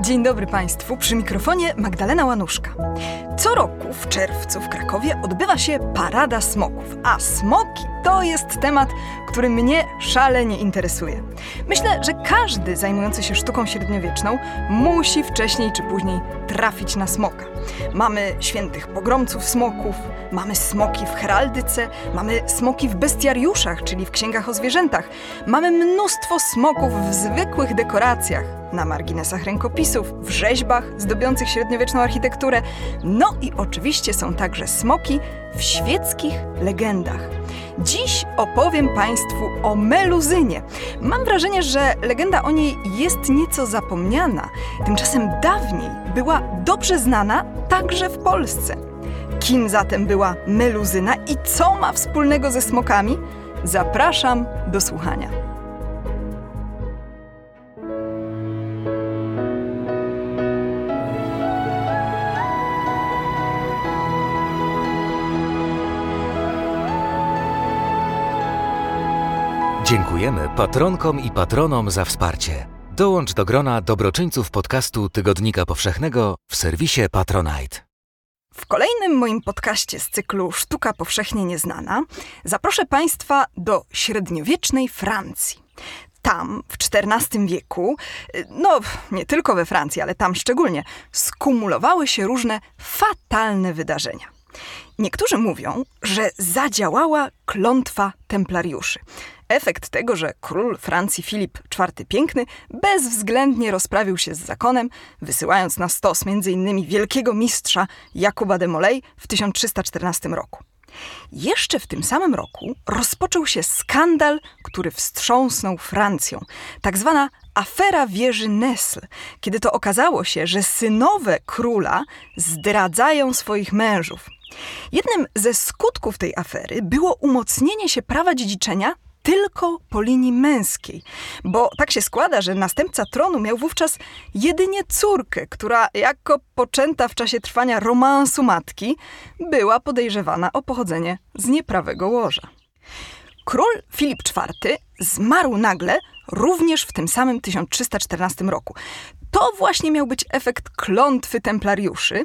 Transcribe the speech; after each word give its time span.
Dzień 0.00 0.22
dobry 0.22 0.46
Państwu, 0.46 0.96
przy 0.96 1.16
mikrofonie 1.16 1.74
Magdalena 1.76 2.24
Łanuszka. 2.24 2.74
Co 3.38 3.54
roku 3.54 3.92
w 3.92 4.08
czerwcu 4.08 4.60
w 4.60 4.68
Krakowie 4.68 5.20
odbywa 5.22 5.58
się 5.58 5.78
Parada 5.94 6.40
Smoków, 6.40 6.96
a 7.02 7.18
smoki 7.18 7.84
to 8.02 8.22
jest 8.22 8.60
temat, 8.60 8.88
który 9.28 9.48
mnie 9.48 9.84
szalenie 9.98 10.58
interesuje. 10.58 11.22
Myślę, 11.68 12.04
że 12.04 12.12
każdy 12.14 12.76
zajmujący 12.76 13.22
się 13.22 13.34
sztuką 13.34 13.66
średniowieczną 13.66 14.38
musi 14.70 15.24
wcześniej 15.24 15.72
czy 15.72 15.82
później 15.82 16.20
trafić 16.46 16.96
na 16.96 17.06
smoka. 17.06 17.44
Mamy 17.94 18.36
świętych 18.40 18.86
pogromców 18.86 19.44
smoków, 19.44 19.96
mamy 20.32 20.54
smoki 20.54 21.06
w 21.06 21.14
heraldyce, 21.14 21.88
mamy 22.14 22.42
smoki 22.46 22.88
w 22.88 22.94
bestiariuszach, 22.94 23.82
czyli 23.84 24.06
w 24.06 24.10
księgach 24.10 24.48
o 24.48 24.54
zwierzętach, 24.54 25.08
mamy 25.46 25.70
mnóstwo 25.70 26.40
smoków 26.40 26.92
w 27.10 27.14
zwykłych 27.14 27.74
dekoracjach, 27.74 28.44
na 28.72 28.84
marginesach 28.84 29.44
rękopisów, 29.44 30.12
w 30.20 30.30
rzeźbach 30.30 30.84
zdobiących 30.98 31.48
średniowieczną 31.48 32.00
architekturę. 32.00 32.62
No 33.04 33.34
i 33.40 33.52
oczywiście 33.56 34.14
są 34.14 34.34
także 34.34 34.66
smoki 34.66 35.20
w 35.56 35.62
świeckich 35.62 36.34
legendach. 36.60 37.28
Dziś 37.78 38.24
opowiem 38.36 38.88
Państwu 38.88 39.50
o 39.62 39.74
meluzynie. 39.74 40.62
Mam 41.00 41.24
wrażenie, 41.24 41.62
że 41.62 41.94
legenda 42.02 42.42
o 42.42 42.50
niej 42.50 42.76
jest 42.96 43.28
nieco 43.28 43.66
zapomniana. 43.66 44.48
Tymczasem 44.84 45.30
dawniej 45.42 45.90
była 46.14 46.40
dobrze 46.64 46.98
znana 46.98 47.44
także 47.68 48.08
w 48.08 48.18
Polsce. 48.18 48.76
Kim 49.40 49.68
zatem 49.68 50.06
była 50.06 50.34
meluzyna 50.46 51.14
i 51.14 51.36
co 51.44 51.74
ma 51.74 51.92
wspólnego 51.92 52.50
ze 52.50 52.62
smokami? 52.62 53.18
Zapraszam 53.64 54.46
do 54.66 54.80
słuchania. 54.80 55.41
Dziękujemy 70.22 70.56
patronkom 70.56 71.20
i 71.20 71.30
patronom 71.30 71.90
za 71.90 72.04
wsparcie. 72.04 72.66
Dołącz 72.92 73.32
do 73.32 73.44
grona 73.44 73.80
dobroczyńców 73.80 74.50
podcastu 74.50 75.08
Tygodnika 75.08 75.66
Powszechnego 75.66 76.36
w 76.50 76.56
serwisie 76.56 77.00
Patronite. 77.10 77.78
W 78.54 78.66
kolejnym 78.66 79.18
moim 79.18 79.40
podcaście 79.40 80.00
z 80.00 80.10
cyklu 80.10 80.52
Sztuka 80.52 80.92
powszechnie 80.92 81.44
nieznana 81.44 82.02
zaproszę 82.44 82.86
Państwa 82.86 83.44
do 83.56 83.84
średniowiecznej 83.92 84.88
Francji. 84.88 85.62
Tam, 86.22 86.62
w 86.68 86.76
XIV 86.94 87.46
wieku, 87.46 87.96
no 88.48 88.80
nie 89.12 89.26
tylko 89.26 89.54
we 89.54 89.66
Francji, 89.66 90.02
ale 90.02 90.14
tam 90.14 90.34
szczególnie, 90.34 90.84
skumulowały 91.12 92.06
się 92.06 92.26
różne 92.26 92.60
fatalne 92.78 93.74
wydarzenia. 93.74 94.26
Niektórzy 94.98 95.38
mówią, 95.38 95.84
że 96.02 96.30
zadziałała 96.38 97.28
klątwa 97.44 98.12
templariuszy. 98.26 99.00
Efekt 99.48 99.88
tego, 99.88 100.16
że 100.16 100.32
król 100.40 100.78
Francji 100.78 101.24
Filip 101.24 101.58
IV 101.78 102.06
Piękny 102.08 102.44
bezwzględnie 102.70 103.70
rozprawił 103.70 104.18
się 104.18 104.34
z 104.34 104.38
zakonem, 104.38 104.88
wysyłając 105.22 105.78
na 105.78 105.88
stos 105.88 106.26
m.in. 106.26 106.86
wielkiego 106.86 107.34
mistrza 107.34 107.86
Jakuba 108.14 108.58
de 108.58 108.68
Molay 108.68 109.02
w 109.16 109.26
1314 109.26 110.28
roku. 110.28 110.64
Jeszcze 111.32 111.80
w 111.80 111.86
tym 111.86 112.02
samym 112.02 112.34
roku 112.34 112.74
rozpoczął 112.88 113.46
się 113.46 113.62
skandal, 113.62 114.40
który 114.62 114.90
wstrząsnął 114.90 115.78
Francją. 115.78 116.40
Tak 116.80 116.98
zwana 116.98 117.28
afera 117.54 118.06
wieży 118.06 118.48
Nesl, 118.48 119.00
kiedy 119.40 119.60
to 119.60 119.72
okazało 119.72 120.24
się, 120.24 120.46
że 120.46 120.62
synowe 120.62 121.38
króla 121.46 122.04
zdradzają 122.36 123.34
swoich 123.34 123.72
mężów. 123.72 124.26
Jednym 124.92 125.26
ze 125.34 125.54
skutków 125.54 126.18
tej 126.18 126.32
afery 126.36 126.82
było 126.82 127.14
umocnienie 127.14 127.88
się 127.88 128.02
prawa 128.02 128.34
dziedziczenia 128.34 128.94
tylko 129.22 129.78
po 129.90 130.02
linii 130.02 130.32
męskiej, 130.32 131.02
bo 131.44 131.70
tak 131.78 131.90
się 131.90 132.02
składa, 132.02 132.40
że 132.40 132.54
następca 132.54 133.04
tronu 133.12 133.40
miał 133.40 133.56
wówczas 133.56 133.98
jedynie 134.34 134.80
córkę, 134.88 135.46
która 135.46 135.88
jako 135.94 136.38
poczęta 136.54 137.08
w 137.08 137.14
czasie 137.14 137.40
trwania 137.40 137.80
romansu 137.80 138.42
matki 138.42 138.96
była 139.50 139.80
podejrzewana 139.80 140.50
o 140.52 140.62
pochodzenie 140.62 141.18
z 141.34 141.46
nieprawego 141.46 142.08
łoża. 142.08 142.42
Król 143.44 143.82
Filip 143.94 144.18
IV 144.36 144.76
zmarł 145.00 145.56
nagle 145.56 145.98
również 146.32 146.82
w 146.82 146.92
tym 146.92 147.08
samym 147.08 147.40
1314 147.40 148.44
roku. 148.44 148.74
To 149.32 149.52
właśnie 149.58 149.90
miał 149.90 150.06
być 150.06 150.24
efekt 150.30 150.70
klątwy 150.70 151.40
templariuszy. 151.40 152.24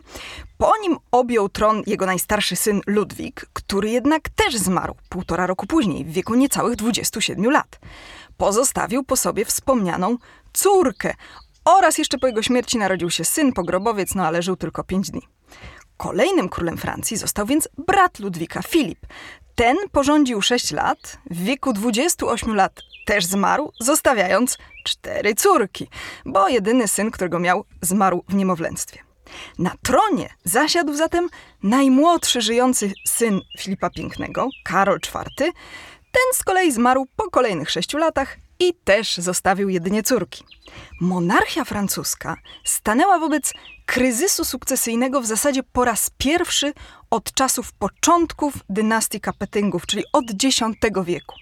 Po 0.57 0.78
nim 0.81 0.97
objął 1.12 1.50
tron 1.50 1.84
jego 1.85 2.06
najstarszy 2.06 2.56
syn 2.56 2.81
Ludwik, 2.88 3.45
który 3.53 3.90
jednak 3.90 4.29
też 4.29 4.57
zmarł 4.57 4.95
półtora 5.09 5.47
roku 5.47 5.67
później, 5.67 6.06
w 6.06 6.12
wieku 6.12 6.35
niecałych 6.35 6.75
27 6.75 7.51
lat. 7.51 7.79
Pozostawił 8.38 9.03
po 9.03 9.16
sobie 9.16 9.46
wspomnianą 9.46 10.17
córkę 10.53 11.13
oraz 11.66 11.97
jeszcze 11.97 12.17
po 12.17 12.28
jego 12.28 12.41
śmierci 12.41 12.78
narodził 12.78 13.09
się 13.09 13.25
syn 13.25 13.53
pogrobowiec, 13.53 14.16
no 14.16 14.28
ale 14.28 14.41
żył 14.41 14.56
tylko 14.56 14.84
pięć 14.84 15.12
dni. 15.12 15.22
Kolejnym 15.97 16.50
królem 16.50 16.78
Francji 16.78 17.17
został 17.17 17.46
więc 17.46 17.69
brat 17.78 18.19
Ludwika, 18.19 18.62
Filip. 18.62 19.00
Ten 19.57 19.78
porządził 19.91 20.41
6 20.41 20.72
lat, 20.72 21.18
w 21.29 21.44
wieku 21.44 21.73
28 21.73 22.56
lat 22.56 22.81
też 23.06 23.25
zmarł, 23.25 23.72
zostawiając 23.79 24.57
cztery 24.84 25.35
córki, 25.35 25.88
bo 26.25 26.50
jedyny 26.50 26.88
syn, 26.88 27.12
którego 27.12 27.40
miał, 27.40 27.66
zmarł 27.81 28.23
w 28.29 28.35
niemowlęctwie. 28.35 29.00
Na 29.59 29.72
tronie 29.84 30.29
zasiadł 30.44 30.94
zatem 30.94 31.29
najmłodszy 31.63 32.41
żyjący 32.41 32.91
syn 33.06 33.41
Filipa 33.59 33.90
Pięknego, 33.90 34.50
Karol 34.63 35.00
IV. 35.16 35.51
Ten 36.12 36.34
z 36.34 36.44
kolei 36.44 36.72
zmarł 36.72 37.07
po 37.16 37.29
kolejnych 37.29 37.69
sześciu 37.69 37.97
latach 37.97 38.38
i 38.59 38.73
też 38.84 39.18
zostawił 39.18 39.69
jedynie 39.69 40.03
córki. 40.03 40.44
Monarchia 41.01 41.66
francuska 41.66 42.38
stanęła 42.63 43.19
wobec 43.19 43.53
kryzysu 43.85 44.45
sukcesyjnego 44.45 45.22
w 45.22 45.25
zasadzie 45.25 45.63
po 45.63 45.85
raz 45.85 46.09
pierwszy 46.18 46.73
od 47.09 47.34
czasów 47.34 47.73
początków 47.73 48.53
dynastii 48.69 49.22
Kapetyngów, 49.22 49.85
czyli 49.85 50.03
od 50.13 50.25
X 50.44 50.59
wieku. 51.06 51.35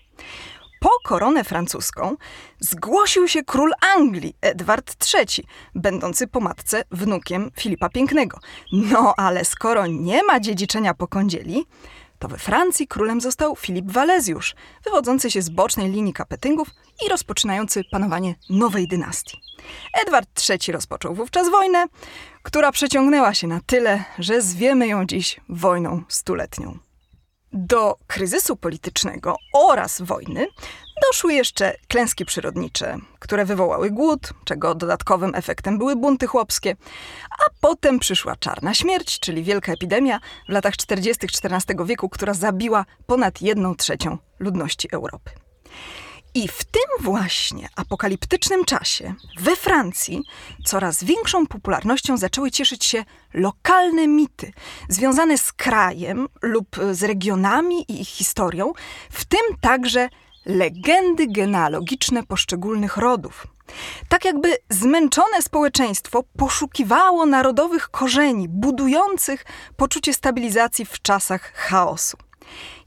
Po 0.80 0.90
koronę 1.04 1.44
francuską 1.44 2.16
zgłosił 2.60 3.28
się 3.28 3.44
król 3.44 3.72
Anglii, 3.96 4.36
Edward 4.42 5.14
III, 5.14 5.46
będący 5.76 6.28
po 6.28 6.40
matce 6.40 6.84
wnukiem 6.92 7.52
Filipa 7.60 7.90
Pięknego. 7.90 8.40
No 8.72 9.14
ale 9.18 9.46
skoro 9.46 9.88
nie 9.88 10.24
ma 10.24 10.40
dziedziczenia 10.40 10.94
po 10.94 11.08
kądzieli, 11.08 11.66
to 12.20 12.28
we 12.28 12.38
Francji 12.38 12.88
królem 12.88 13.22
został 13.22 13.56
Filip 13.56 13.92
Walezjusz, 13.92 14.56
wywodzący 14.84 15.32
się 15.32 15.42
z 15.42 15.50
bocznej 15.50 15.92
linii 15.92 16.14
Kapetyngów 16.14 16.68
i 17.06 17.10
rozpoczynający 17.10 17.84
panowanie 17.92 18.36
nowej 18.50 18.88
dynastii. 18.88 19.38
Edward 20.06 20.50
III 20.50 20.74
rozpoczął 20.74 21.16
wówczas 21.16 21.50
wojnę, 21.50 21.86
która 22.44 22.72
przeciągnęła 22.72 23.34
się 23.34 23.48
na 23.48 23.60
tyle, 23.66 24.04
że 24.20 24.42
zwiemy 24.42 24.88
ją 24.88 25.06
dziś 25.06 25.40
wojną 25.50 26.04
stuletnią. 26.08 26.78
Do 27.54 27.96
kryzysu 28.08 28.56
politycznego 28.56 29.36
oraz 29.54 30.02
wojny 30.02 30.48
doszły 31.02 31.34
jeszcze 31.34 31.74
klęski 31.88 32.26
przyrodnicze, 32.26 32.98
które 33.20 33.46
wywołały 33.46 33.92
głód, 33.92 34.30
czego 34.46 34.76
dodatkowym 34.76 35.36
efektem 35.36 35.78
były 35.78 35.96
bunty 35.96 36.28
chłopskie, 36.28 36.76
a 37.32 37.44
potem 37.62 38.00
przyszła 38.00 38.36
czarna 38.36 38.74
śmierć, 38.74 39.20
czyli 39.20 39.44
wielka 39.44 39.74
epidemia 39.74 40.20
w 40.50 40.52
latach 40.52 40.78
40. 40.78 41.28
XIV 41.44 41.86
wieku, 41.86 42.10
która 42.10 42.34
zabiła 42.34 42.86
ponad 43.06 43.42
jedną 43.42 43.76
trzecią 43.76 44.18
ludności 44.40 44.88
Europy. 44.92 45.32
I 46.34 46.48
w 46.48 46.64
tym 46.64 46.82
właśnie 47.00 47.70
apokaliptycznym 47.76 48.66
czasie 48.66 49.14
we 49.40 49.56
Francji 49.56 50.24
coraz 50.66 51.04
większą 51.04 51.48
popularnością 51.48 52.18
zaczęły 52.18 52.52
cieszyć 52.52 52.86
się 52.86 53.06
lokalne 53.34 54.08
mity 54.08 54.52
związane 54.90 55.38
z 55.38 55.54
krajem 55.54 56.28
lub 56.42 56.68
z 56.92 57.04
regionami 57.04 57.92
i 57.92 58.02
ich 58.02 58.08
historią, 58.08 58.74
w 59.10 59.26
tym 59.26 59.40
także 59.62 60.10
legendy 60.46 61.28
genealogiczne 61.28 62.24
poszczególnych 62.24 62.98
rodów. 62.98 63.48
Tak 64.10 64.26
jakby 64.26 64.58
zmęczone 64.70 65.42
społeczeństwo 65.42 66.24
poszukiwało 66.38 67.26
narodowych 67.26 67.90
korzeni, 67.90 68.50
budujących 68.50 69.46
poczucie 69.78 70.14
stabilizacji 70.14 70.86
w 70.86 71.02
czasach 71.02 71.54
chaosu. 71.54 72.18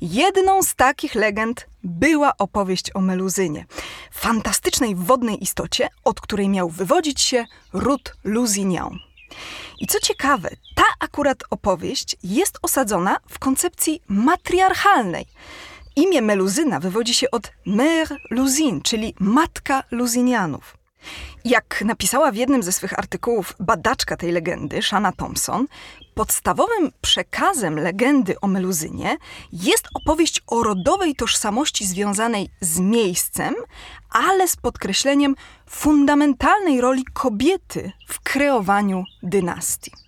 Jedną 0.00 0.62
z 0.62 0.74
takich 0.74 1.14
legend 1.14 1.66
była 1.84 2.32
opowieść 2.38 2.90
o 2.94 3.00
Meluzynie, 3.00 3.66
fantastycznej 4.12 4.94
wodnej 4.94 5.42
istocie, 5.42 5.88
od 6.04 6.20
której 6.20 6.48
miał 6.48 6.68
wywodzić 6.68 7.20
się 7.20 7.44
ród 7.72 8.14
Lusignan. 8.24 8.98
I 9.80 9.86
co 9.86 10.00
ciekawe, 10.00 10.50
ta 10.74 10.84
akurat 11.00 11.38
opowieść 11.50 12.16
jest 12.22 12.58
osadzona 12.62 13.16
w 13.28 13.38
koncepcji 13.38 14.02
matriarchalnej. 14.08 15.26
Imię 15.98 16.22
Meluzyna 16.22 16.80
wywodzi 16.80 17.14
się 17.14 17.30
od 17.30 17.52
Mère 17.66 18.16
Luzin, 18.30 18.82
czyli 18.82 19.14
matka 19.20 19.82
Luzinianów. 19.90 20.76
Jak 21.44 21.82
napisała 21.84 22.32
w 22.32 22.36
jednym 22.36 22.62
ze 22.62 22.72
swych 22.72 22.98
artykułów 22.98 23.54
badaczka 23.60 24.16
tej 24.16 24.32
legendy, 24.32 24.82
Shana 24.82 25.12
Thompson, 25.12 25.66
podstawowym 26.14 26.92
przekazem 27.00 27.78
legendy 27.78 28.40
o 28.40 28.46
Meluzynie 28.46 29.16
jest 29.52 29.88
opowieść 29.94 30.42
o 30.46 30.62
rodowej 30.62 31.14
tożsamości 31.14 31.86
związanej 31.86 32.48
z 32.60 32.78
miejscem, 32.78 33.54
ale 34.10 34.48
z 34.48 34.56
podkreśleniem 34.56 35.34
fundamentalnej 35.66 36.80
roli 36.80 37.04
kobiety 37.12 37.92
w 38.08 38.20
kreowaniu 38.20 39.04
dynastii. 39.22 40.07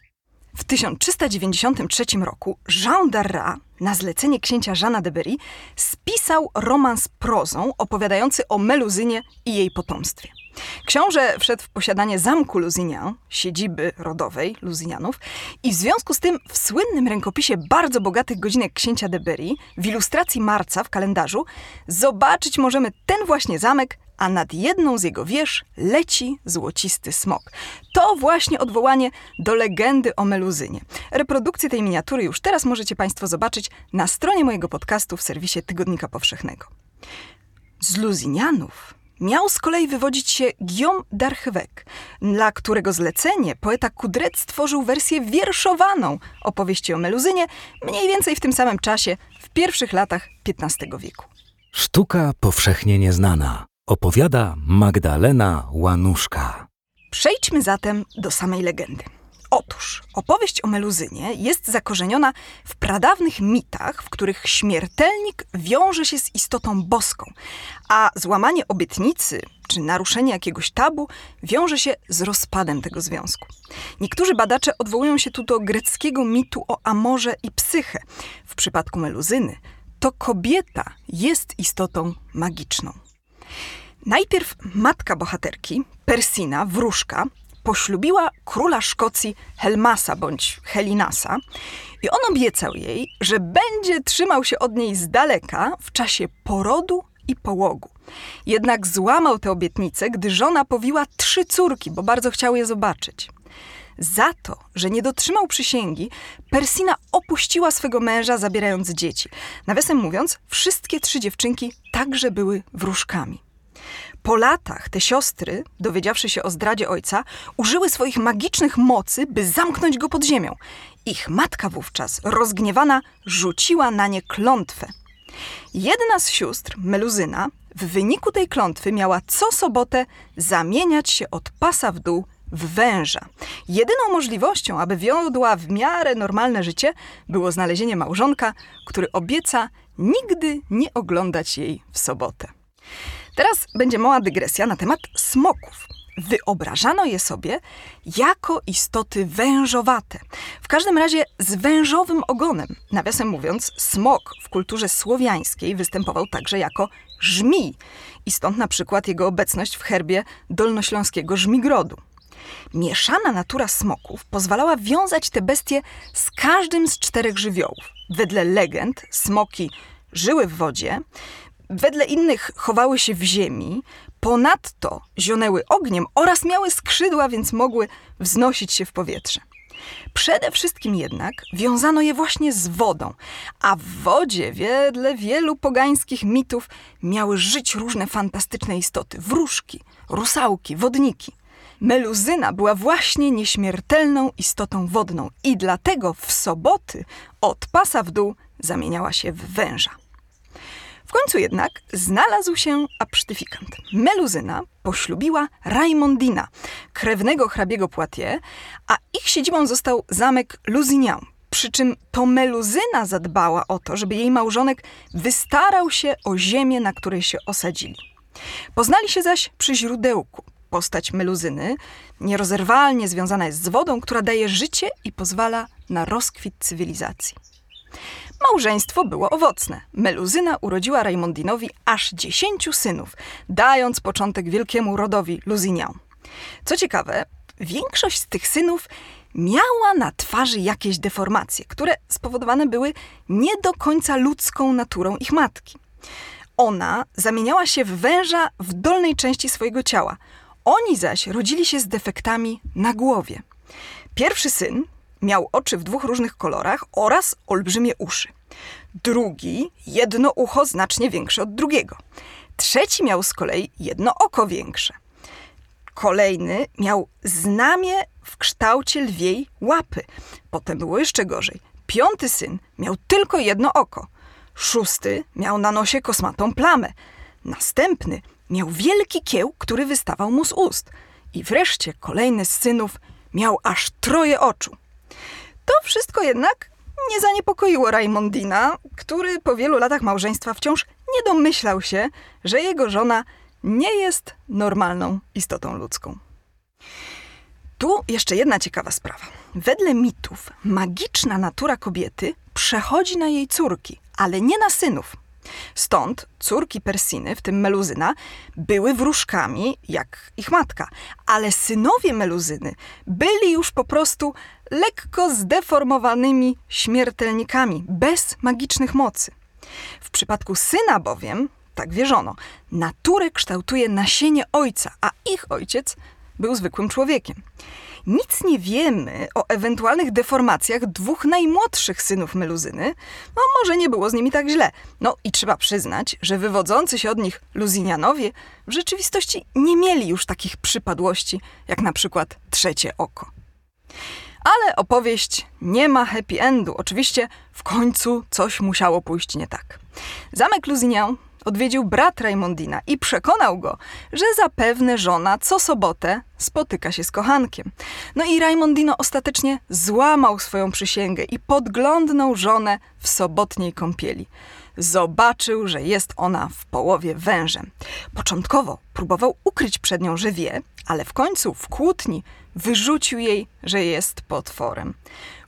W 0.61 0.65
1393 0.65 2.05
roku 2.23 2.59
Jean 2.85 3.11
d'Arras 3.11 3.57
na 3.81 3.95
zlecenie 3.95 4.41
księcia 4.41 4.73
Jeana 4.83 5.01
de 5.01 5.11
Berry 5.11 5.37
spisał 5.77 6.51
romans 6.55 7.09
prozą 7.09 7.73
opowiadający 7.79 8.49
o 8.49 8.59
Meluzynie 8.59 9.23
i 9.47 9.55
jej 9.55 9.71
potomstwie. 9.71 10.29
Książę 10.87 11.37
wszedł 11.39 11.63
w 11.63 11.69
posiadanie 11.69 12.19
zamku 12.19 12.59
Lusignan, 12.59 13.15
siedziby 13.29 13.93
rodowej 13.99 14.57
Lusignianów 14.63 15.21
i 15.63 15.71
w 15.71 15.75
związku 15.75 16.15
z 16.15 16.21
tym 16.21 16.39
w 16.49 16.59
słynnym 16.59 17.09
rękopisie 17.09 17.55
bardzo 17.57 18.01
bogatych 18.01 18.41
godzinek 18.41 18.73
księcia 18.73 19.09
de 19.09 19.21
Berry 19.21 19.49
w 19.77 19.87
ilustracji 19.87 20.41
marca 20.41 20.85
w 20.85 20.91
kalendarzu 20.91 21.45
zobaczyć 21.87 22.59
możemy 22.59 22.93
ten 23.07 23.27
właśnie 23.27 23.59
zamek, 23.59 23.99
a 24.21 24.29
nad 24.29 24.55
jedną 24.55 24.99
z 24.99 25.03
jego 25.03 25.25
wież 25.25 25.65
leci 25.77 26.39
złocisty 26.45 27.13
smok. 27.13 27.43
To 27.95 28.17
właśnie 28.17 28.59
odwołanie 28.59 29.11
do 29.39 29.55
legendy 29.55 30.17
o 30.17 30.25
Meluzynie. 30.25 30.81
Reprodukcję 31.11 31.71
tej 31.71 31.83
miniatury 31.83 32.23
już 32.23 32.41
teraz 32.41 32.65
możecie 32.65 32.97
Państwo 32.97 33.27
zobaczyć 33.27 33.71
na 33.93 34.07
stronie 34.07 34.45
mojego 34.45 34.69
podcastu 34.69 35.17
w 35.17 35.23
serwisie 35.23 35.63
Tygodnika 35.63 36.09
Powszechnego. 36.09 36.67
Z 37.81 37.97
Luzinianów 37.97 38.95
miał 39.21 39.49
z 39.49 39.59
kolei 39.59 39.89
wywodzić 39.89 40.31
się 40.31 40.45
Guillaume 40.61 41.03
d'Archevêque, 41.13 41.85
dla 42.23 42.53
którego 42.53 42.93
zlecenie 42.93 43.57
poeta 43.57 43.91
Kudret 43.91 44.37
stworzył 44.37 44.83
wersję 44.83 45.21
wierszowaną 45.21 46.19
opowieści 46.43 46.95
o 46.95 46.99
Meluzynie 46.99 47.47
mniej 47.85 48.09
więcej 48.09 48.37
w 48.37 48.41
tym 48.41 48.53
samym 48.53 48.79
czasie, 48.79 49.17
w 49.41 49.49
pierwszych 49.49 49.93
latach 49.93 50.29
XV 50.49 50.99
wieku. 50.99 51.25
Sztuka 51.73 52.33
powszechnie 52.41 52.99
nieznana. 52.99 53.70
Opowiada 53.91 54.55
Magdalena 54.67 55.69
Łanuszka. 55.73 56.67
Przejdźmy 57.11 57.63
zatem 57.63 58.05
do 58.19 58.31
samej 58.31 58.63
legendy. 58.63 59.05
Otóż 59.51 60.03
opowieść 60.15 60.65
o 60.65 60.67
Meluzynie 60.67 61.35
jest 61.35 61.67
zakorzeniona 61.69 62.33
w 62.65 62.77
pradawnych 62.77 63.41
mitach, 63.41 64.03
w 64.03 64.11
których 64.11 64.43
śmiertelnik 64.47 65.47
wiąże 65.55 66.05
się 66.05 66.19
z 66.19 66.35
istotą 66.35 66.83
boską, 66.83 67.33
a 67.89 68.11
złamanie 68.15 68.69
obietnicy 68.69 69.43
czy 69.69 69.81
naruszenie 69.81 70.33
jakiegoś 70.33 70.71
tabu 70.71 71.09
wiąże 71.43 71.79
się 71.79 71.95
z 72.09 72.23
rozpadem 72.23 72.83
tego 72.83 73.01
związku. 73.01 73.47
Niektórzy 74.01 74.35
badacze 74.35 74.79
odwołują 74.79 75.19
się 75.19 75.31
tu 75.31 75.45
do 75.45 75.61
greckiego 75.61 76.25
mitu 76.25 76.65
o 76.69 76.79
Amorze 76.85 77.35
i 77.43 77.51
Psyche. 77.51 78.03
W 78.47 78.55
przypadku 78.55 78.99
Meluzyny 78.99 79.57
to 80.01 80.13
kobieta 80.13 80.95
jest 81.09 81.59
istotą 81.59 82.15
magiczną. 82.35 82.93
Najpierw 84.07 84.55
matka 84.75 85.17
bohaterki, 85.17 85.83
Persina, 86.05 86.67
wróżka, 86.67 87.25
poślubiła 87.63 88.31
króla 88.45 88.81
Szkocji 88.81 89.37
Helmasa 89.57 90.17
bądź 90.17 90.61
Helinasa 90.65 91.37
i 92.03 92.11
on 92.11 92.19
obiecał 92.31 92.75
jej, 92.75 93.09
że 93.21 93.41
będzie 93.41 94.03
trzymał 94.03 94.45
się 94.45 94.59
od 94.59 94.77
niej 94.77 94.97
z 94.97 95.09
daleka 95.09 95.73
w 95.81 95.93
czasie 95.93 96.29
porodu 96.45 97.05
i 97.29 97.37
połogu. 97.37 97.91
Jednak 98.47 98.87
złamał 98.87 99.39
tę 99.39 99.51
obietnicę, 99.51 100.11
gdy 100.11 100.31
żona 100.31 100.65
powiła 100.65 101.05
trzy 101.17 101.45
córki, 101.45 101.91
bo 101.91 102.03
bardzo 102.03 102.31
chciał 102.31 102.57
je 102.57 102.67
zobaczyć. 102.67 103.31
Za 103.99 104.33
to, 104.43 104.57
że 104.75 104.91
nie 104.91 105.03
dotrzymał 105.03 105.47
przysięgi, 105.47 106.11
Persina 106.51 106.95
opuściła 107.13 107.71
swego 107.71 108.01
męża, 108.01 108.39
zabierając 108.39 108.91
dzieci. 108.91 109.29
Nawiasem 109.67 109.97
mówiąc, 109.97 110.39
wszystkie 110.49 111.01
trzy 111.01 111.21
dziewczynki 111.21 111.73
także 111.93 112.31
były 112.31 112.63
wróżkami. 112.73 113.50
Po 114.23 114.37
latach 114.37 114.89
te 114.89 115.01
siostry, 115.01 115.65
dowiedziawszy 115.81 116.29
się 116.29 116.43
o 116.43 116.51
zdradzie 116.51 116.89
ojca, 116.89 117.25
użyły 117.57 117.91
swoich 117.91 118.17
magicznych 118.17 118.77
mocy, 118.77 119.27
by 119.27 119.47
zamknąć 119.47 119.99
go 119.99 120.09
pod 120.09 120.25
ziemią. 120.25 120.55
Ich 121.07 121.29
matka 121.29 121.69
wówczas, 121.69 122.21
rozgniewana, 122.25 123.01
rzuciła 123.27 123.91
na 123.91 124.07
nie 124.07 124.23
klątwę. 124.23 124.87
Jedna 125.75 126.19
z 126.19 126.29
sióstr, 126.29 126.75
Meluzyna, 126.79 127.49
w 127.77 127.85
wyniku 127.85 128.33
tej 128.33 128.49
klątwy 128.49 128.93
miała 128.93 129.21
co 129.27 129.53
sobotę 129.53 130.07
zamieniać 130.37 131.11
się 131.11 131.31
od 131.31 131.51
pasa 131.51 131.93
w 131.93 131.99
dół 131.99 132.25
w 132.53 132.75
węża. 132.75 133.21
Jedyną 133.69 134.01
możliwością, 134.13 134.81
aby 134.81 134.97
wiodła 134.97 135.57
w 135.57 135.69
miarę 135.69 136.15
normalne 136.15 136.63
życie, 136.63 136.93
było 137.29 137.53
znalezienie 137.53 137.97
małżonka, 137.97 138.53
który 138.87 139.13
obieca 139.13 139.69
nigdy 139.99 140.61
nie 140.71 140.95
oglądać 140.95 141.59
jej 141.59 141.83
w 141.93 141.99
sobotę. 141.99 142.49
Teraz 143.41 143.67
będzie 143.75 143.99
mała 143.99 144.21
dygresja 144.21 144.67
na 144.67 144.77
temat 144.77 145.01
smoków. 145.17 145.87
Wyobrażano 146.19 147.05
je 147.05 147.19
sobie 147.19 147.61
jako 148.17 148.61
istoty 148.67 149.27
wężowate. 149.27 150.19
W 150.63 150.69
każdym 150.69 150.99
razie 150.99 151.25
z 151.39 151.55
wężowym 151.55 152.23
ogonem. 152.29 152.77
Nawiasem 152.93 153.29
mówiąc, 153.29 153.73
smok 153.77 154.33
w 154.43 154.49
kulturze 154.49 154.89
słowiańskiej 154.89 155.77
występował 155.77 156.27
także 156.27 156.59
jako 156.59 156.89
żmij. 157.21 157.75
I 158.27 158.31
stąd 158.31 158.57
na 158.57 158.69
przykład 158.69 159.09
jego 159.09 159.27
obecność 159.27 159.77
w 159.77 159.83
herbie 159.83 160.25
dolnośląskiego 160.51 161.37
żmigrodu. 161.37 161.97
Mieszana 162.75 163.33
natura 163.33 163.69
smoków 163.69 164.25
pozwalała 164.25 164.77
wiązać 164.77 165.31
te 165.31 165.43
bestie 165.43 165.83
z 166.13 166.31
każdym 166.31 166.89
z 166.89 166.99
czterech 166.99 167.39
żywiołów. 167.39 167.85
Wedle 168.11 168.45
legend 168.45 169.03
smoki 169.11 169.71
żyły 170.13 170.47
w 170.47 170.57
wodzie, 170.57 171.01
wedle 171.71 172.05
innych 172.05 172.51
chowały 172.57 172.99
się 172.99 173.15
w 173.15 173.23
ziemi, 173.23 173.83
ponadto 174.21 175.01
zionęły 175.19 175.63
ogniem 175.69 176.07
oraz 176.15 176.45
miały 176.45 176.71
skrzydła, 176.71 177.29
więc 177.29 177.53
mogły 177.53 177.89
wznosić 178.21 178.73
się 178.73 178.85
w 178.85 178.93
powietrze. 178.93 179.41
Przede 180.15 180.51
wszystkim 180.51 180.95
jednak 180.95 181.33
wiązano 181.53 182.01
je 182.01 182.15
właśnie 182.15 182.53
z 182.53 182.69
wodą, 182.69 183.15
a 183.61 183.77
w 183.77 183.83
wodzie, 183.83 184.53
wedle 184.53 185.17
wielu 185.17 185.57
pogańskich 185.57 186.23
mitów, 186.23 186.69
miały 187.03 187.39
żyć 187.39 187.75
różne 187.75 188.07
fantastyczne 188.07 188.79
istoty 188.79 189.19
wróżki, 189.21 189.81
rusałki, 190.09 190.77
wodniki. 190.77 191.33
Meluzyna 191.81 192.53
była 192.53 192.75
właśnie 192.75 193.31
nieśmiertelną 193.31 194.31
istotą 194.39 194.87
wodną 194.87 195.29
i 195.45 195.57
dlatego 195.57 196.15
w 196.15 196.33
soboty 196.33 197.05
od 197.41 197.67
pasa 197.73 198.03
w 198.03 198.11
dół 198.11 198.35
zamieniała 198.59 199.13
się 199.13 199.33
w 199.33 199.53
węża. 199.53 200.00
W 201.11 201.13
końcu 201.13 201.39
jednak 201.39 201.71
znalazł 201.93 202.57
się 202.57 202.87
absztyfikant. 202.99 203.71
Meluzyna 203.93 204.63
poślubiła 204.83 205.49
Raimondina, 205.65 206.49
krewnego 206.93 207.49
hrabiego 207.49 207.89
Poitiers, 207.89 208.43
a 208.87 208.97
ich 209.21 209.29
siedzibą 209.29 209.67
został 209.67 210.05
zamek 210.09 210.61
Lusignan. 210.67 211.21
Przy 211.51 211.71
czym 211.71 211.97
to 212.11 212.27
Meluzyna 212.27 213.07
zadbała 213.07 213.67
o 213.69 213.79
to, 213.79 213.97
żeby 213.97 214.15
jej 214.15 214.31
małżonek 214.31 214.83
wystarał 215.15 215.91
się 215.91 216.15
o 216.25 216.39
ziemię, 216.39 216.81
na 216.81 216.93
której 216.93 217.23
się 217.23 217.39
osadzili. 217.47 217.97
Poznali 218.75 219.09
się 219.09 219.23
zaś 219.23 219.51
przy 219.59 219.75
źródełku. 219.75 220.45
Postać 220.71 221.13
Meluzyny 221.13 221.77
nierozerwalnie 222.21 223.09
związana 223.09 223.47
jest 223.47 223.63
z 223.63 223.69
wodą, 223.69 224.01
która 224.01 224.23
daje 224.23 224.49
życie 224.49 224.89
i 225.05 225.13
pozwala 225.13 225.67
na 225.89 226.05
rozkwit 226.05 226.55
cywilizacji. 226.59 227.37
Małżeństwo 228.49 229.05
było 229.05 229.31
owocne. 229.31 229.81
Meluzyna 229.93 230.57
urodziła 230.61 231.03
Raimondinowi 231.03 231.71
aż 231.85 232.11
dziesięciu 232.11 232.73
synów, 232.73 233.17
dając 233.49 234.01
początek 234.01 234.51
wielkiemu 234.51 234.97
rodowi 234.97 235.43
Lusignan. 235.47 235.95
Co 236.65 236.77
ciekawe, 236.77 237.25
większość 237.61 238.19
z 238.19 238.27
tych 238.27 238.49
synów 238.49 238.89
miała 239.35 239.95
na 239.99 240.13
twarzy 240.17 240.61
jakieś 240.61 240.99
deformacje, 240.99 241.65
które 241.65 241.95
spowodowane 242.09 242.67
były 242.67 242.93
nie 243.29 243.53
do 243.63 243.73
końca 243.73 244.17
ludzką 244.17 244.73
naturą 244.73 245.17
ich 245.17 245.33
matki. 245.33 245.79
Ona 246.57 247.05
zamieniała 247.15 247.67
się 247.67 247.85
w 247.85 248.01
węża 248.01 248.49
w 248.61 248.73
dolnej 248.73 249.17
części 249.17 249.49
swojego 249.49 249.83
ciała. 249.83 250.17
Oni 250.65 250.97
zaś 250.97 251.27
rodzili 251.27 251.67
się 251.67 251.81
z 251.81 251.89
defektami 251.89 252.61
na 252.75 252.95
głowie. 252.95 253.43
Pierwszy 254.15 254.51
syn, 254.51 254.85
Miał 255.23 255.49
oczy 255.53 255.79
w 255.79 255.83
dwóch 255.83 256.05
różnych 256.05 256.37
kolorach 256.37 256.85
oraz 256.93 257.37
olbrzymie 257.47 257.93
uszy. 257.99 258.29
Drugi, 259.05 259.71
jedno 259.87 260.31
ucho 260.31 260.67
znacznie 260.67 261.11
większe 261.11 261.43
od 261.43 261.55
drugiego. 261.55 261.97
Trzeci 262.57 263.05
miał 263.05 263.23
z 263.23 263.33
kolei 263.33 263.71
jedno 263.81 264.15
oko 264.15 264.47
większe. 264.47 264.95
Kolejny 265.95 266.67
miał 266.79 267.09
znamie 267.25 267.95
w 268.23 268.37
kształcie 268.37 269.01
lwiej 269.01 269.49
łapy. 269.61 270.05
Potem 270.51 270.79
było 270.79 270.99
jeszcze 270.99 271.27
gorzej. 271.27 271.61
Piąty 271.87 272.29
syn 272.29 272.59
miał 272.79 272.97
tylko 273.07 273.39
jedno 273.39 273.73
oko. 273.73 274.07
Szósty 274.55 275.25
miał 275.37 275.59
na 275.59 275.73
nosie 275.73 276.01
kosmatą 276.01 276.55
plamę. 276.55 276.93
Następny 277.45 278.23
miał 278.51 278.69
wielki 278.71 279.23
kieł, 279.23 279.55
który 279.59 279.87
wystawał 279.87 280.31
mu 280.31 280.45
z 280.45 280.53
ust. 280.53 280.91
I 281.35 281.45
wreszcie 281.45 281.93
kolejny 281.93 282.45
z 282.45 282.51
synów 282.51 282.97
miał 283.35 283.59
aż 283.63 283.91
troje 284.01 284.41
oczu. 284.41 284.77
To 285.65 285.75
wszystko 285.83 286.23
jednak 286.23 286.71
nie 287.11 287.21
zaniepokoiło 287.21 287.91
Raimondina, 287.91 288.77
który 288.97 289.41
po 289.41 289.57
wielu 289.57 289.79
latach 289.79 290.03
małżeństwa 290.03 290.55
wciąż 290.55 290.87
nie 290.87 291.33
domyślał 291.33 291.81
się, 291.81 292.09
że 292.45 292.61
jego 292.61 292.91
żona 292.91 293.25
nie 293.65 293.95
jest 293.95 294.35
normalną 294.49 295.19
istotą 295.35 295.77
ludzką. 295.77 296.19
Tu 297.79 298.05
jeszcze 298.09 298.37
jedna 298.37 298.59
ciekawa 298.59 298.91
sprawa. 298.91 299.25
Wedle 299.55 299.95
mitów 299.95 300.51
magiczna 300.65 301.39
natura 301.39 301.77
kobiety 301.77 302.35
przechodzi 302.55 303.19
na 303.19 303.29
jej 303.29 303.49
córki, 303.49 304.01
ale 304.17 304.41
nie 304.41 304.59
na 304.59 304.71
synów. 304.71 305.17
Stąd 305.75 306.27
córki 306.39 306.81
Persiny, 306.81 307.37
w 307.37 307.43
tym 307.43 307.61
Meluzyna, 307.61 308.15
były 308.57 308.95
wróżkami 308.95 309.79
jak 309.89 310.33
ich 310.37 310.51
matka, 310.51 310.89
ale 311.27 311.53
synowie 311.53 312.13
Meluzyny 312.13 312.75
byli 313.07 313.53
już 313.53 313.71
po 313.71 313.85
prostu 313.85 314.35
lekko 314.71 315.35
zdeformowanymi 315.35 316.57
śmiertelnikami, 316.69 317.85
bez 317.89 318.37
magicznych 318.43 318.95
mocy. 318.95 319.31
W 320.01 320.11
przypadku 320.11 320.55
syna 320.55 321.01
bowiem, 321.01 321.49
tak 321.75 321.93
wierzono, 321.93 322.35
naturę 322.73 323.31
kształtuje 323.31 323.89
nasienie 323.89 324.45
ojca, 324.53 324.95
a 325.01 325.11
ich 325.33 325.53
ojciec 325.53 325.97
był 326.39 326.55
zwykłym 326.55 326.89
człowiekiem. 326.89 327.37
Nic 328.07 328.45
nie 328.45 328.59
wiemy 328.59 329.29
o 329.35 329.45
ewentualnych 329.49 330.13
deformacjach 330.13 330.87
dwóch 330.87 331.25
najmłodszych 331.25 332.03
synów 332.03 332.35
Meluzyny. 332.35 332.95
No, 333.37 333.43
może 333.63 333.77
nie 333.77 333.89
było 333.89 334.11
z 334.11 334.13
nimi 334.13 334.31
tak 334.31 334.49
źle. 334.49 334.71
No 335.01 335.17
i 335.25 335.33
trzeba 335.33 335.57
przyznać, 335.57 336.17
że 336.23 336.39
wywodzący 336.39 336.99
się 336.99 337.11
od 337.11 337.19
nich 337.19 337.41
Luzinianowie 337.55 338.33
w 338.67 338.73
rzeczywistości 338.73 339.45
nie 339.55 339.77
mieli 339.77 340.09
już 340.09 340.27
takich 340.27 340.57
przypadłości, 340.57 341.41
jak 341.69 341.81
na 341.81 341.93
przykład 341.93 342.37
trzecie 342.51 342.97
oko. 342.99 343.31
Ale 344.45 344.77
opowieść 344.77 345.47
nie 345.63 345.89
ma 345.89 346.05
happy 346.05 346.41
endu. 346.41 346.75
Oczywiście 346.77 347.29
w 347.53 347.63
końcu 347.63 348.25
coś 348.31 348.61
musiało 348.61 349.03
pójść 349.03 349.37
nie 349.37 349.47
tak. 349.47 349.79
Zamek 350.33 350.67
Lusignan 350.67 351.17
odwiedził 351.45 351.85
brat 351.85 352.21
Raimondina 352.21 352.81
i 352.87 352.99
przekonał 352.99 353.59
go, 353.59 353.79
że 354.13 354.25
zapewne 354.37 354.99
żona 354.99 355.39
co 355.39 355.59
sobotę 355.59 356.21
spotyka 356.39 356.93
się 356.93 357.05
z 357.05 357.11
kochankiem. 357.11 357.71
No 358.17 358.25
i 358.25 358.41
Raimondino 358.41 358.97
ostatecznie 358.99 359.59
złamał 359.69 360.39
swoją 360.39 360.71
przysięgę 360.71 361.25
i 361.25 361.39
podglądnął 361.39 362.37
żonę 362.37 362.79
w 362.99 363.09
sobotniej 363.09 363.73
kąpieli. 363.73 364.27
Zobaczył, 364.77 365.69
że 365.69 365.83
jest 365.83 366.13
ona 366.17 366.49
w 366.55 366.67
połowie 366.67 367.15
wężem. 367.15 367.71
Początkowo 368.15 368.79
próbował 368.93 369.37
ukryć 369.45 369.79
przed 369.79 370.03
nią, 370.03 370.17
że 370.17 370.33
wie, 370.33 370.63
ale 370.87 371.05
w 371.05 371.13
końcu 371.13 371.55
w 371.55 371.69
kłótni 371.69 372.23
wyrzucił 372.57 373.19
jej, 373.19 373.47
że 373.63 373.85
jest 373.85 374.21
potworem. 374.21 374.95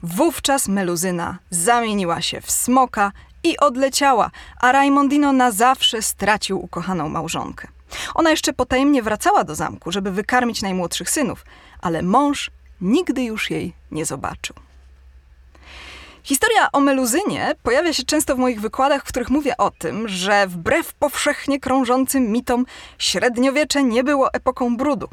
Wówczas 0.03 0.69
Meluzyna 0.69 1.39
zamieniła 1.51 2.23
się 2.23 2.41
w 2.41 2.51
smoka 2.51 3.13
i 3.45 3.57
odleciała, 3.59 4.31
a 4.61 4.73
Raimondino 4.73 5.33
na 5.33 5.51
zawsze 5.51 6.03
stracił 6.03 6.65
ukochaną 6.65 7.09
małżonkę. 7.09 7.69
Ona 8.15 8.31
jeszcze 8.31 8.53
potajemnie 8.53 9.03
wracała 9.03 9.45
do 9.45 9.55
zamku, 9.55 9.93
żeby 9.93 10.11
wykarmić 10.11 10.63
najmłodszych 10.63 11.11
synów, 11.11 11.45
ale 11.81 12.03
mąż 12.03 12.51
nigdy 12.81 13.23
już 13.23 13.51
jej 13.51 13.73
nie 13.91 14.05
zobaczył. 14.07 14.57
Historia 16.23 16.73
o 16.73 16.81
Meluzynie 16.81 17.55
pojawia 17.63 17.93
się 17.93 18.03
często 18.03 18.37
w 18.37 18.39
moich 18.39 18.61
wykładach, 18.61 19.03
w 19.03 19.09
których 19.09 19.31
mówię 19.31 19.57
o 19.57 19.71
tym, 19.71 20.09
że 20.09 20.47
wbrew 20.47 20.95
powszechnie 20.95 21.61
krążącym 21.61 22.33
mitom 22.33 22.67
średniowiecze 22.99 23.83
nie 23.83 24.05
było 24.05 24.33
epoką 24.33 24.77
brudu. 24.77 25.09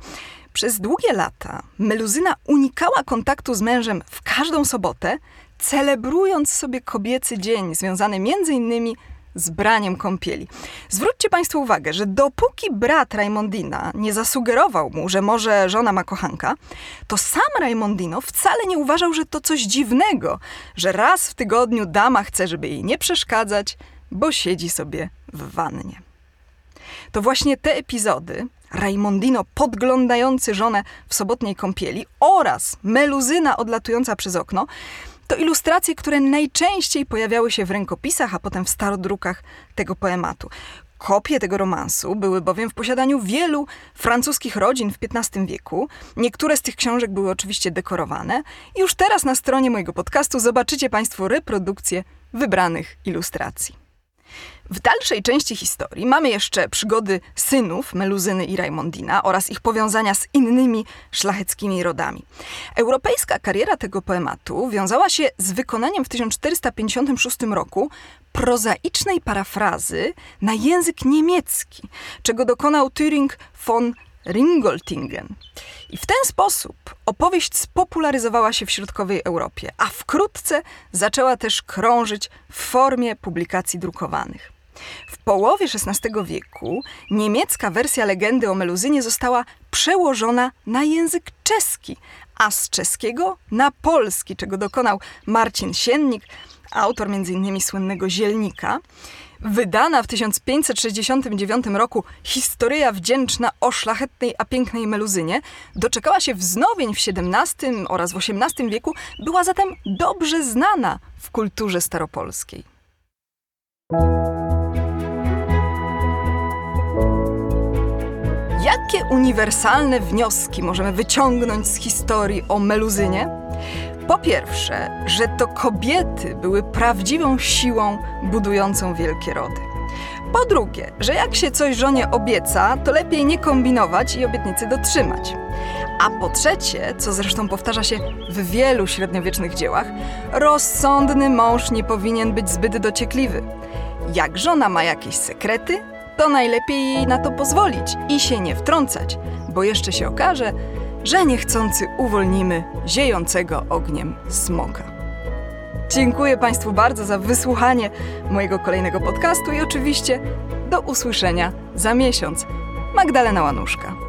Przez 0.53 0.79
długie 0.79 1.13
lata 1.13 1.63
Meluzyna 1.79 2.35
unikała 2.47 3.03
kontaktu 3.05 3.53
z 3.53 3.61
mężem 3.61 4.01
w 4.09 4.21
każdą 4.21 4.65
sobotę, 4.65 5.17
celebrując 5.59 6.51
sobie 6.51 6.81
kobiecy 6.81 7.37
dzień 7.37 7.75
związany 7.75 8.19
między 8.19 8.53
innymi 8.53 8.95
z 9.35 9.49
braniem 9.49 9.95
kąpieli. 9.95 10.47
Zwróćcie 10.89 11.29
Państwo 11.29 11.59
uwagę, 11.59 11.93
że 11.93 12.05
dopóki 12.05 12.67
brat 12.71 13.13
Raimondina 13.13 13.91
nie 13.95 14.13
zasugerował 14.13 14.89
mu, 14.89 15.09
że 15.09 15.21
może 15.21 15.69
żona 15.69 15.93
ma 15.93 16.03
kochanka, 16.03 16.55
to 17.07 17.17
sam 17.17 17.41
Raimondino 17.59 18.21
wcale 18.21 18.65
nie 18.67 18.77
uważał, 18.77 19.13
że 19.13 19.25
to 19.25 19.41
coś 19.41 19.61
dziwnego, 19.61 20.39
że 20.75 20.91
raz 20.91 21.29
w 21.29 21.33
tygodniu 21.33 21.85
dama 21.85 22.23
chce, 22.23 22.47
żeby 22.47 22.67
jej 22.67 22.83
nie 22.83 22.97
przeszkadzać, 22.97 23.77
bo 24.11 24.31
siedzi 24.31 24.69
sobie 24.69 25.09
w 25.33 25.51
wannie. 25.51 26.01
To 27.11 27.21
właśnie 27.21 27.57
te 27.57 27.75
epizody, 27.75 28.47
Raimondino 28.71 29.45
podglądający 29.53 30.53
żonę 30.53 30.83
w 31.07 31.15
sobotniej 31.15 31.55
kąpieli 31.55 32.05
oraz 32.19 32.77
meluzyna 32.83 33.57
odlatująca 33.57 34.15
przez 34.15 34.35
okno, 34.35 34.67
to 35.29 35.35
ilustracje, 35.35 35.95
które 35.95 36.19
najczęściej 36.19 37.05
pojawiały 37.05 37.51
się 37.51 37.65
w 37.65 37.71
rękopisach, 37.71 38.35
a 38.35 38.39
potem 38.39 38.65
w 38.65 38.69
starodrukach 38.69 39.43
tego 39.75 39.95
poematu. 39.95 40.49
Kopie 40.97 41.39
tego 41.39 41.57
romansu 41.57 42.15
były 42.15 42.41
bowiem 42.41 42.69
w 42.69 42.73
posiadaniu 42.73 43.19
wielu 43.19 43.67
francuskich 43.95 44.55
rodzin 44.55 44.91
w 44.91 44.97
XV 45.15 45.45
wieku. 45.45 45.87
Niektóre 46.17 46.57
z 46.57 46.61
tych 46.61 46.75
książek 46.75 47.11
były 47.11 47.31
oczywiście 47.31 47.71
dekorowane. 47.71 48.43
Już 48.77 48.95
teraz 48.95 49.23
na 49.23 49.35
stronie 49.35 49.71
mojego 49.71 49.93
podcastu 49.93 50.39
zobaczycie 50.39 50.89
Państwo 50.89 51.27
reprodukcje 51.27 52.03
wybranych 52.33 52.97
ilustracji. 53.05 53.88
W 54.71 54.79
dalszej 54.79 55.23
części 55.23 55.55
historii 55.55 56.05
mamy 56.05 56.29
jeszcze 56.29 56.69
przygody 56.69 57.21
synów 57.35 57.93
Meluzyny 57.93 58.45
i 58.45 58.55
Raimondina 58.55 59.23
oraz 59.23 59.49
ich 59.49 59.61
powiązania 59.61 60.15
z 60.15 60.27
innymi 60.33 60.85
szlacheckimi 61.11 61.83
rodami. 61.83 62.25
Europejska 62.75 63.39
kariera 63.39 63.77
tego 63.77 64.01
poematu 64.01 64.69
wiązała 64.69 65.09
się 65.09 65.29
z 65.37 65.51
wykonaniem 65.51 66.05
w 66.05 66.09
1456 66.09 67.37
roku 67.41 67.89
prozaicznej 68.31 69.21
parafrazy 69.21 70.13
na 70.41 70.53
język 70.53 71.05
niemiecki, 71.05 71.81
czego 72.23 72.45
dokonał 72.45 72.87
Thüring 72.87 73.29
von 73.65 73.93
Ringoltingen. 74.25 75.27
I 75.89 75.97
w 75.97 76.05
ten 76.05 76.17
sposób 76.25 76.75
opowieść 77.05 77.57
spopularyzowała 77.57 78.53
się 78.53 78.65
w 78.65 78.71
środkowej 78.71 79.21
Europie, 79.25 79.71
a 79.77 79.85
wkrótce 79.85 80.61
zaczęła 80.91 81.37
też 81.37 81.61
krążyć 81.61 82.29
w 82.51 82.55
formie 82.55 83.15
publikacji 83.15 83.79
drukowanych. 83.79 84.58
W 85.07 85.17
połowie 85.17 85.65
XVI 85.65 86.09
wieku 86.23 86.81
niemiecka 87.11 87.71
wersja 87.71 88.05
legendy 88.05 88.49
o 88.49 88.55
Meluzynie 88.55 89.01
została 89.03 89.45
przełożona 89.71 90.51
na 90.67 90.83
język 90.83 91.31
czeski, 91.43 91.97
a 92.35 92.51
z 92.51 92.69
czeskiego 92.69 93.37
na 93.51 93.71
polski, 93.71 94.35
czego 94.35 94.57
dokonał 94.57 94.99
Marcin 95.25 95.73
Siennik, 95.73 96.23
autor 96.71 97.07
m.in. 97.07 97.61
słynnego 97.61 98.09
Zielnika. 98.09 98.79
Wydana 99.41 100.03
w 100.03 100.07
1569 100.07 101.65
roku 101.65 102.03
Historia 102.23 102.91
wdzięczna 102.91 103.51
o 103.61 103.71
szlachetnej 103.71 104.33
a 104.37 104.45
pięknej 104.45 104.87
Meluzynie 104.87 105.41
doczekała 105.75 106.19
się 106.19 106.35
wznowień 106.35 106.95
w 106.95 106.97
XVII 106.97 107.85
oraz 107.89 108.13
w 108.13 108.17
XVIII 108.17 108.69
wieku, 108.69 108.93
była 109.25 109.43
zatem 109.43 109.75
dobrze 109.85 110.43
znana 110.43 110.99
w 111.19 111.31
kulturze 111.31 111.81
staropolskiej. 111.81 112.63
Jakie 118.93 119.05
uniwersalne 119.05 119.99
wnioski 119.99 120.63
możemy 120.63 120.91
wyciągnąć 120.91 121.67
z 121.67 121.75
historii 121.75 122.43
o 122.49 122.59
Meluzynie? 122.59 123.29
Po 124.07 124.17
pierwsze, 124.17 125.03
że 125.05 125.27
to 125.27 125.47
kobiety 125.47 126.35
były 126.35 126.63
prawdziwą 126.63 127.37
siłą 127.37 127.97
budującą 128.23 128.93
wielkie 128.93 129.33
rody. 129.33 129.61
Po 130.33 130.45
drugie, 130.45 130.91
że 130.99 131.13
jak 131.13 131.35
się 131.35 131.51
coś 131.51 131.75
żonie 131.75 132.11
obieca, 132.11 132.77
to 132.77 132.91
lepiej 132.91 133.25
nie 133.25 133.37
kombinować 133.37 134.15
i 134.15 134.25
obietnicy 134.25 134.67
dotrzymać. 134.67 135.33
A 135.99 136.09
po 136.09 136.29
trzecie, 136.29 136.95
co 136.97 137.13
zresztą 137.13 137.47
powtarza 137.47 137.83
się 137.83 137.97
w 138.29 138.51
wielu 138.51 138.87
średniowiecznych 138.87 139.53
dziełach, 139.53 139.87
rozsądny 140.31 141.29
mąż 141.29 141.71
nie 141.71 141.83
powinien 141.83 142.33
być 142.33 142.49
zbyt 142.49 142.77
dociekliwy. 142.77 143.43
Jak 144.13 144.37
żona 144.37 144.69
ma 144.69 144.83
jakieś 144.83 145.15
sekrety, 145.15 145.79
to 146.19 146.29
najlepiej 146.29 146.93
jej 146.93 147.07
na 147.07 147.17
to 147.17 147.31
pozwolić 147.31 147.97
i 148.09 148.19
się 148.19 148.39
nie 148.39 148.55
wtrącać, 148.55 149.17
bo 149.49 149.63
jeszcze 149.63 149.91
się 149.91 150.07
okaże, 150.07 150.53
że 151.03 151.25
niechcący 151.25 151.87
uwolnimy 151.97 152.63
ziejącego 152.87 153.65
ogniem 153.69 154.15
smoka. 154.29 154.83
Dziękuję 155.89 156.37
Państwu 156.37 156.73
bardzo 156.73 157.05
za 157.05 157.17
wysłuchanie 157.17 157.89
mojego 158.31 158.59
kolejnego 158.59 158.99
podcastu 158.99 159.51
i 159.51 159.61
oczywiście 159.61 160.19
do 160.69 160.81
usłyszenia 160.81 161.51
za 161.75 161.93
miesiąc. 161.93 162.45
Magdalena 162.95 163.43
Łanuszka. 163.43 164.08